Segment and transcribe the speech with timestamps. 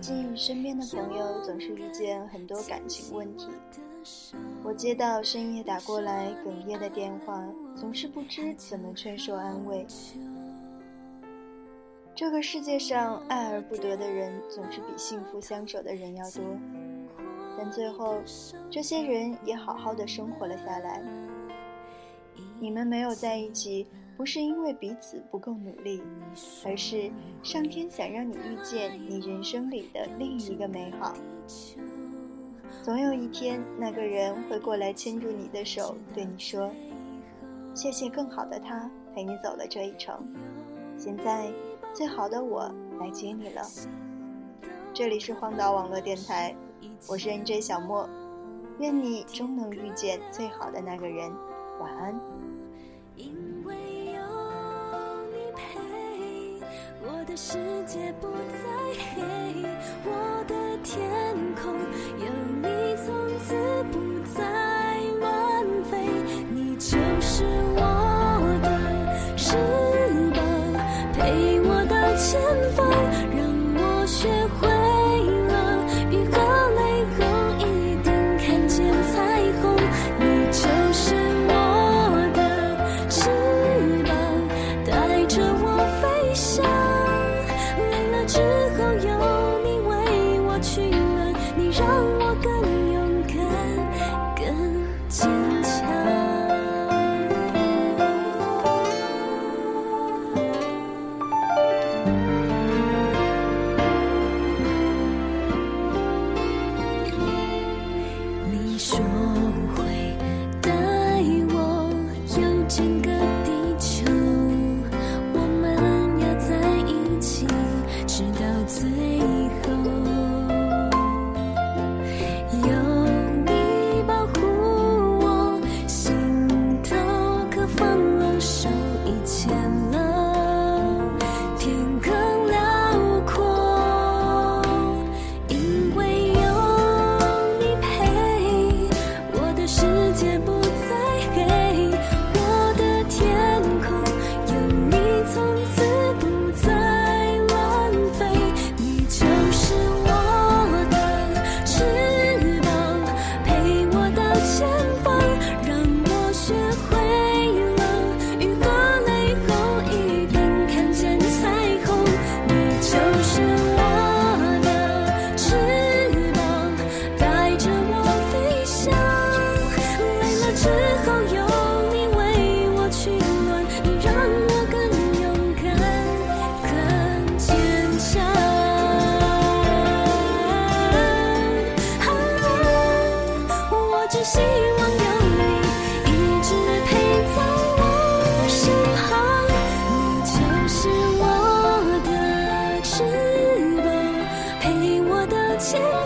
[0.00, 3.48] 最近身边的朋友总是遇见很多感情问题，
[4.64, 7.46] 我接到深夜打过来哽咽的电话，
[7.76, 9.86] 总是不知怎么劝说安慰。
[12.14, 16.42] 这个世界上爱而不得的人总是比幸福相守的人要多，
[17.58, 18.16] 但最后，
[18.70, 21.02] 这些人也好好的生活了下来。
[22.58, 23.86] 你们没有在一起。
[24.20, 26.02] 不是因为彼此不够努力，
[26.66, 27.10] 而是
[27.42, 31.14] 上天想让你遇见你人生里的另一个美好。
[32.82, 36.70] 总有一天，那个人会过来牵住你的手，对你说
[37.74, 40.22] ：“谢谢更好的他陪你走了这一程，
[40.98, 41.50] 现在
[41.94, 43.62] 最好的我来接你了。”
[44.92, 46.54] 这里是荒岛网络电台，
[47.08, 48.06] 我是 NJ 小莫，
[48.80, 51.32] 愿你终能遇见最好的那个人。
[51.80, 52.49] 晚安。
[57.12, 58.68] 我的世界不再
[59.14, 59.22] 黑，
[60.04, 61.00] 我的天
[61.56, 61.74] 空
[62.18, 62.26] 有
[62.62, 63.54] 你，从此
[63.90, 63.94] 不
[64.32, 64.59] 再
[112.70, 113.39] 前
[195.78, 195.99] 方。